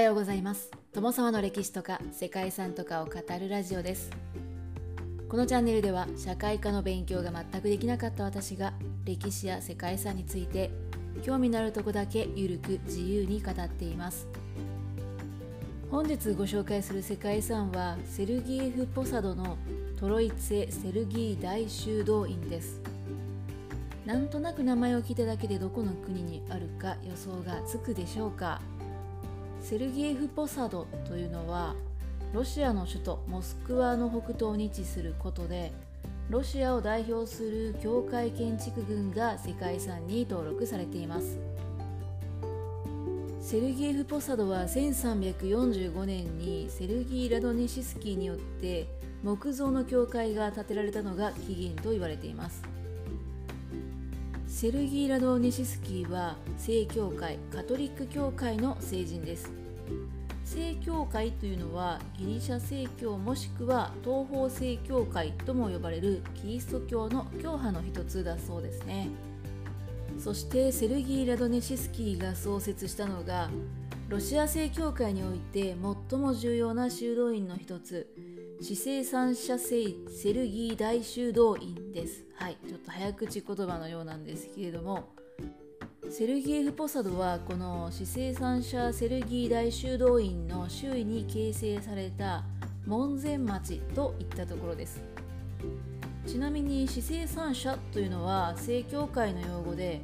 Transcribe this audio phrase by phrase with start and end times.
[0.00, 0.70] はようございます。
[0.94, 4.10] 友様の歴史とか世界遺産とかを語るラジオです。
[5.28, 8.72] このチャンネルでは社会科の勉強が全くできなかった私が
[9.04, 10.70] 歴史や世界遺産について
[11.20, 14.26] 興味のあるとこだけゆるく自由に語っています。
[15.90, 19.58] 本日ご紹介する世界遺産はセルギエフ・ポサドの
[19.98, 22.80] トロイツェ・セルギー大修道院です。
[24.06, 28.62] なんとなく名前を聞いただけでどこの国にあるか予想がつくでしょうか。
[29.70, 31.76] セルギエフ・ポサドというのは
[32.32, 35.70] ロシアの首都モスクワの北東に位置することで
[36.28, 41.38] ロシアを代表する教会建築群が世界遺産に登録されています。
[43.40, 48.88] セルギエフ・ポサドは1345年にセルギー・ラドネシスキーによって
[49.22, 52.64] 木造の教会が建てられたのが起源と言われています。
[54.48, 59.59] セルギー・ラドネシスキーは正教会カトリック教会の聖人です。
[60.44, 69.08] 正教会というのはギリシャ正教もしくは東方正教会とも呼ばれるキリスト教の教派の一つだそうですね
[70.18, 73.48] そしてセルギー・ラドネシスキーが創設したのが
[74.08, 75.76] ロシア正教会において
[76.10, 78.08] 最も重要な修道院の一つ
[78.60, 82.26] 市政三者聖セルギー大修道院です。
[82.34, 85.08] はい、ちょっと早口言葉のようなんですけれども、
[86.10, 92.42] セルギエフ・ポサドはこの市政三者セルギー大修道院の周囲に形成された
[92.84, 95.00] 門前町といったところです。
[96.26, 100.00] ちなみに市政三者というのは正教会の用語で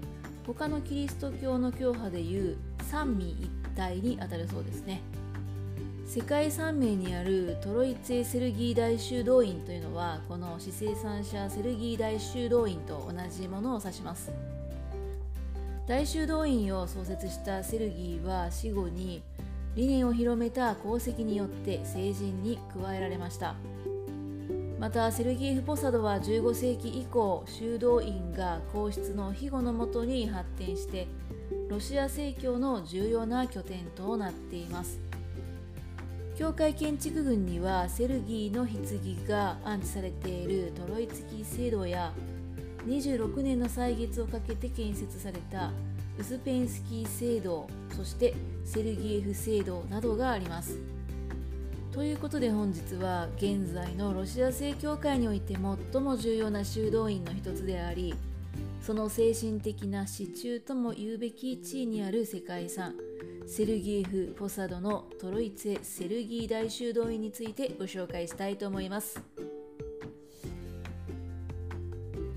[0.46, 5.02] 他のキリスト教の教派でいう三位一体にあたるそうですね。
[6.06, 14.30] 世界遺産名にあるトロイツェ・セルギー大修道院というのはこの市生産者セルギー大修道院と同じものを指します
[15.86, 19.22] 大修道院を創設したセルギーは死後に
[19.76, 23.54] 理念を広めた功績によって成人に加えられました。
[24.80, 31.06] またセルギーフ・ポサドは15世紀以降修道院が皇室の庇護のもとに発展して
[31.68, 34.98] ロシア正教の重要な拠点となっています。
[36.36, 42.12] 教会建築群にはセルギーの棺が安置されているトロイツキ聖堂や
[42.86, 45.72] 26年の歳月をかけて建設された
[46.18, 50.78] ウスペンスキー聖堂そしてセルギエフ聖堂などがあります。
[51.92, 55.54] ということで本日は現在のロシア正教会において
[55.92, 58.14] 最も重要な修道院の一つであり
[58.82, 62.94] その精神的な支柱とも言うべき地位にある世界遺産
[63.46, 69.55] セルギエフ・フォサドのトロイツェ・セルギー大修道院についてご紹介したいと思います。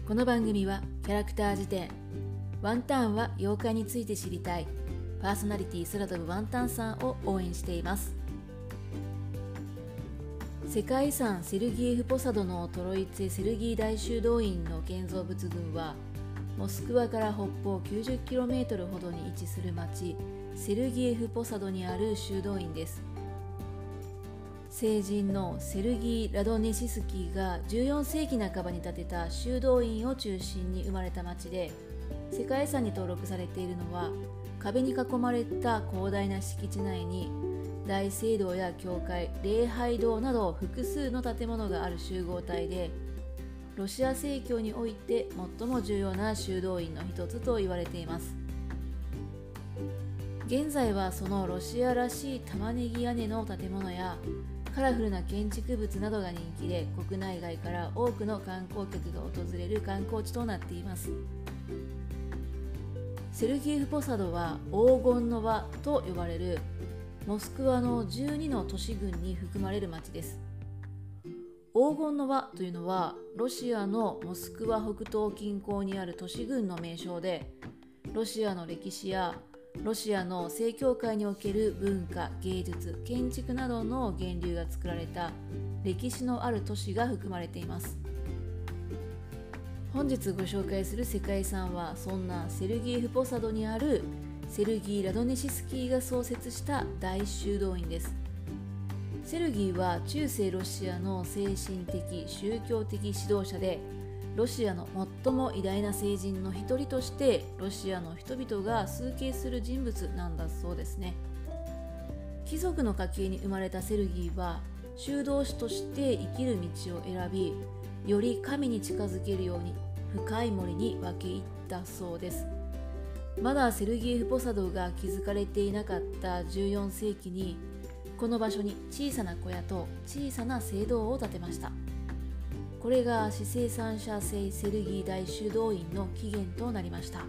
[0.09, 1.87] この番組はキャラクター辞典
[2.63, 4.67] ワンタンは妖怪について知りたい
[5.21, 8.15] パーソナリティ空飛ぶワンタンさんを応援しています。
[10.67, 15.93] 世界遺産セルギエフ・ポサドのトロイツェ・セルギー大修道院の建造物群は
[16.57, 20.15] モスクワから北方 90km ほどに位置する町
[20.55, 23.08] セルギエフ・ポサドにある修道院です。
[24.79, 31.69] 聖人のセルギー・ラドネシスキーが14世紀半ばに建てた修道院を中心に生まれた町で
[32.31, 34.09] 世界遺産に登録されているのは
[34.57, 37.29] 壁に囲まれた広大な敷地内に
[37.87, 42.89] 大聖堂や教会礼拝堂など複数の建物がある集合体で
[43.75, 45.27] ロシア正教において
[45.59, 48.33] 最も重要な修道院の一つと言われています。
[50.47, 54.17] 現在はそのロシアらしい玉ねぎ屋根の建物や
[54.75, 61.09] カラフルな建築物などが人気で国内外から多くの観光客が訪れる観光地となっています。
[63.31, 66.59] セルギエフ・ポサドは黄金の輪と呼ばれる
[67.25, 70.39] モスクワの12の都市群に含まれる町です。
[71.73, 77.53] 黄金の輪というのはロシアのモスクワ北東近郊にある都市群の名称で
[78.13, 79.35] ロシアの歴史や
[79.83, 85.31] ロシアの正教会における文化芸術建築などの源流が作られた
[85.83, 87.97] 歴史のある都市が含まれています。
[89.93, 94.03] 本日ご紹介する世界遺産はそんなセルギーフ・ポサドにある
[94.49, 98.13] セルギー・ラドネシスキーが創設した大修道院です。
[99.23, 103.79] セルギーは中世ロシアの精神的宗教的指導者で
[104.39, 104.87] ロシアの
[105.25, 111.13] 最も偉大な聖人の一人としてロシアの人々が崇敬する人物なんだそうですね。
[112.45, 114.61] 貴族の家系に生まれたセルギーは
[114.95, 117.53] 修道士として生きる道を選び
[118.07, 119.75] より神に近づけるように
[120.15, 122.45] 深い森に分け入ったそうです。
[123.41, 127.57] まだセルギエフ・ポサドが築かれていなかった14世紀に
[128.17, 131.73] この場所に小さな小屋と小さな聖堂を建てました。
[132.81, 137.25] これが死生産者聖セルギー大修道院の起源となりました。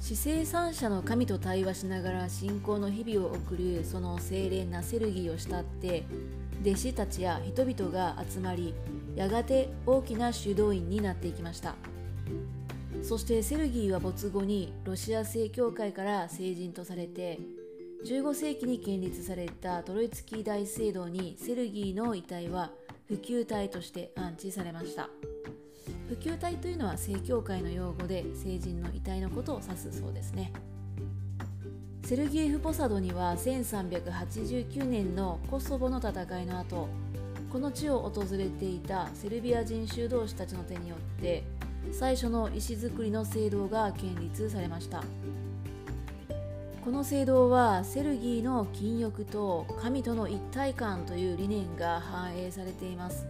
[0.00, 6.04] 死生産者の神と対話しながら信仰の日々を送るその精霊なセルギーを慕って
[6.62, 8.74] 弟子たちや人々が集まり
[9.14, 11.74] やがて大きな修道院になっていきました。
[13.02, 17.40] そしてセルギーは没後にロシア正教会から聖人とされて
[18.06, 22.70] 15世紀に建立されたトロイツキー大聖堂にセルギーの遺体は
[23.12, 25.10] 普及体として安置されました。
[26.08, 30.50] 普及体というのは正教会の用語で聖人の遺体のことを指すそうですね。
[32.04, 36.88] セルギエフ・ポサドには1389年のコソボの戦いの後
[37.52, 41.44] この地を訪れていたセルビア人修道士たちの手によって
[41.90, 45.04] 最初の石造りの聖堂が建立されました。
[46.84, 53.24] この聖堂はセルギーの禁欲と神との一体感という理念が反映されています。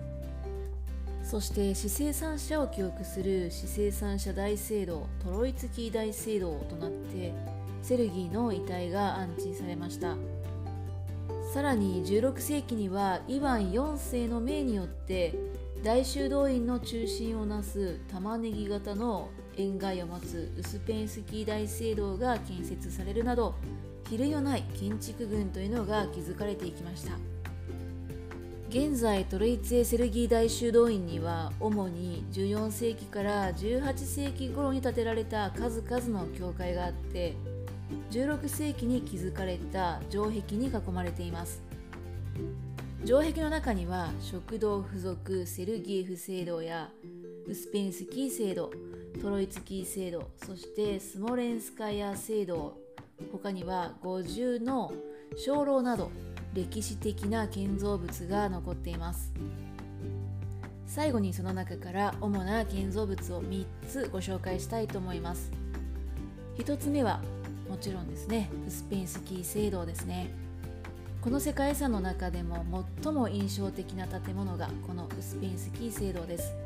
[1.23, 7.35] そして死生産者を記憶する死生産者大聖堂トロイツキー大聖堂となって
[7.83, 10.17] セルギーの遺体が安置されました。
[11.53, 15.35] さらに16世紀にはイワン4世の命によって
[15.85, 23.55] 大修道院の中心をなす玉ねぎ型の円外を持つウスペンスキー大聖堂が建設されるなど
[24.09, 27.13] 比類のない建築群というのが築かれていきました。
[28.69, 37.37] 現在トロイツェ・セルギー大修道院には主に14世紀から18世紀頃に建てられた数々の教会があって
[38.11, 41.63] 16世紀に築かれた城壁に囲まれています。
[43.05, 46.89] 城壁の中には食堂付属セルギエフ聖堂や
[47.47, 48.71] ウスペンスキー聖堂
[49.23, 52.77] トロイツキー聖堂そしてスモレンスカヤ聖堂
[53.31, 54.93] 他には50の
[55.47, 56.11] 鐘楼など
[56.55, 59.33] 歴史的な建造物が残っています。
[60.87, 65.53] 最後にその中から主な建造物を3つご紹介したいと思います。
[66.59, 67.21] 1つ目は
[67.71, 70.35] もちろんですねスペンスキー聖堂ですね。
[71.21, 72.67] この世界遺産の中でも
[73.03, 76.62] 最も印象的な建物がこのウスペンスキー聖堂です。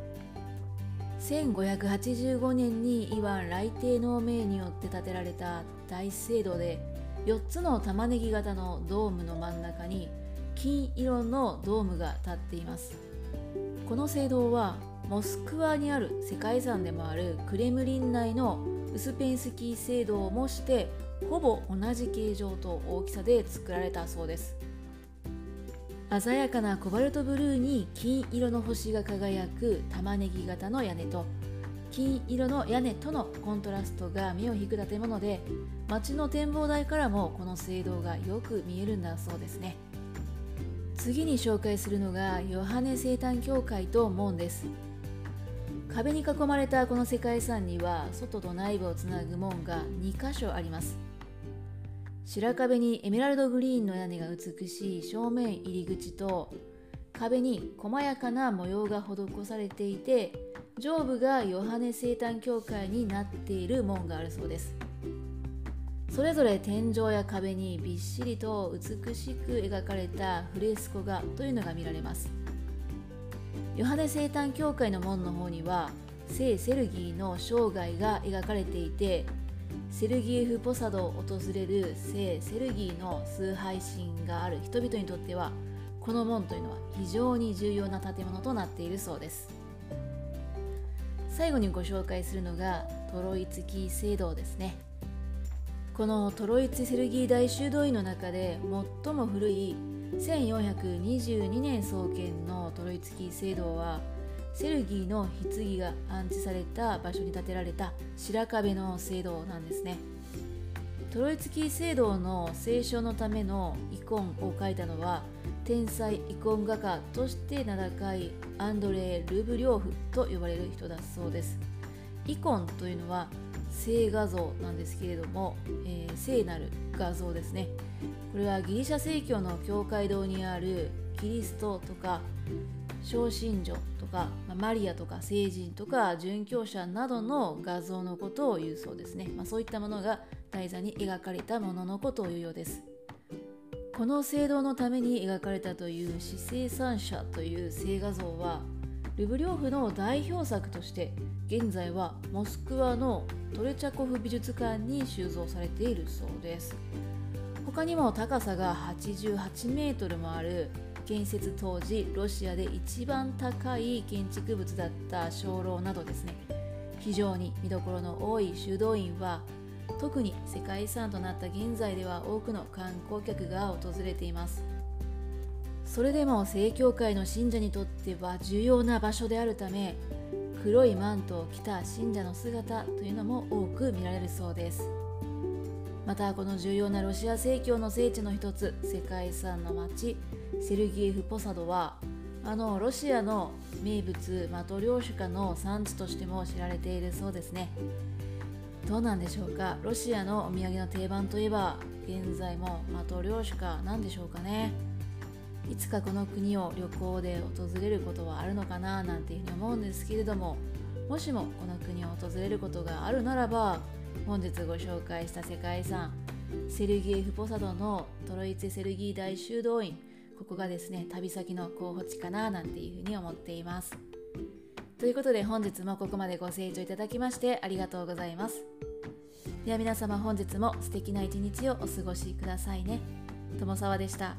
[1.27, 6.79] 1585年にイワン来帝の命によって建てられた大聖堂で
[7.27, 10.09] 4つの玉ねぎ型のドームの真ん中に
[10.55, 12.97] 金色のドームが立っています。
[13.89, 14.77] この聖堂は
[15.09, 18.65] モスクワにある世界遺産でもあるクレムリン内の
[18.95, 20.89] ウスペンスキー聖堂を模して
[21.29, 24.56] ほぼ同じ形状と大きさで作られたそうです。
[26.09, 31.27] 鮮やかなコバルトブルーに金色の星が輝く玉ねぎ型の屋根と
[31.91, 35.41] 金色の屋根とのコントラストが目を引く建物で
[35.89, 39.77] 街の展望台からもこの聖堂がよく見えるんだそうですね。
[40.97, 44.67] 次に紹介するのがヨハネ生誕教会と門です。
[45.95, 51.06] 壁に囲まれたこの世界遺産には外と内部をつなぐ門が2箇所あります。
[52.27, 56.53] 白壁にエメラルドグリーンの屋根が美しい正面入り口と
[57.13, 60.33] 壁に細やかな模様が施されていて
[60.77, 64.75] 上部がヨハネ生誕教会になっている門があるそうです。
[66.11, 72.29] それぞれ天井や壁にびっしりと美しく描かれたフレスコ画というのが見られます。
[73.77, 75.91] ヨハネ生誕教会の門の方には
[76.27, 79.25] 聖セルギーの生涯が描かれていて
[79.91, 85.53] セルギエフ・ポサドを訪れる聖セルギーの崇拝心がある人々にとっては
[86.01, 89.49] この門というのは非常に重要な建物となっているそうです。
[91.29, 94.77] 最後にご紹介するのがトロイツキー聖堂ですね。
[95.95, 98.59] このトロイツセルギー大修道院の中で
[99.05, 99.75] 最も古い
[100.15, 104.01] 1422年創建のトロイツキー聖堂は
[104.57, 109.99] セルギーの棺が安置された場所に建てられた白壁の聖堂なんですね。
[111.13, 115.23] トロイツキー聖堂の聖書のためのイコンを描いたのは
[115.67, 121.59] 天才イコン画家として名高いアンドレー・ルブリョーフと呼ばれる人だそうです。
[122.27, 123.29] イコンというのは
[123.71, 127.69] 聖画像なんですけれども、えー、聖なる画像ですね。
[128.33, 132.23] これはギリシャ正教の教会堂にあるキリストとか
[133.07, 140.19] 小信女とか、まマリアとか聖人とか殉教者などの画像のことを言うそうですね、まあ、そういったものが
[140.51, 142.83] 台座に描かれたもののことを言うようです。
[143.97, 148.61] この聖堂のために描かれたという死生産者という聖画像は
[149.17, 151.15] ルブリョフの代表作として
[151.47, 156.75] 現在はモスクワのトレチャコフ美術館に収蔵されているそうです。
[157.65, 160.71] 他にも高さが88メートルもある
[161.07, 166.35] 建設当時ロシアで一番高い建築物だった鐘楼などですね。
[166.99, 169.41] 非常に見どころの多い修道院は
[170.01, 174.65] 特に世界遺産となった現在では多くの観光客が訪れています。
[175.85, 179.95] それでも正教会の信者にとっては重要な場所であるため
[180.65, 184.83] 黒いマントを着た信者の姿というのも多く見られるそうです。
[186.05, 190.17] またこの重要なロシア正教の聖地の一つ世界遺産の町
[190.61, 191.97] セルギエフ・ポサドは
[192.45, 197.69] あのロシアの名物マトリョーシュカの産地としても知られているそうですね。
[198.87, 199.79] どうなんでしょうか？
[199.83, 201.77] ロシアのお土産の定番といえば
[202.07, 204.73] 現在もマトリョーシュカなんでしょうかね。
[205.69, 210.57] いつかこの国を旅行で訪れることはあるのかななんていうふうに思うんですけれども
[211.09, 213.81] もしもこの国を訪れることがあるならば
[214.29, 216.13] 本日ご紹介した世界遺産
[216.69, 219.99] セルギエフ・ポサドのトロイツェ・セルギー大修道院
[220.39, 223.97] ここがですね旅先の候補地かななんていうふうに思っています。
[224.99, 228.65] ということで本日もここまでご清聴いただきましてありがとうございます。
[229.65, 233.01] では皆様本日も素敵な一日をお過ごしくださいね。
[233.59, 234.37] 友沢でした。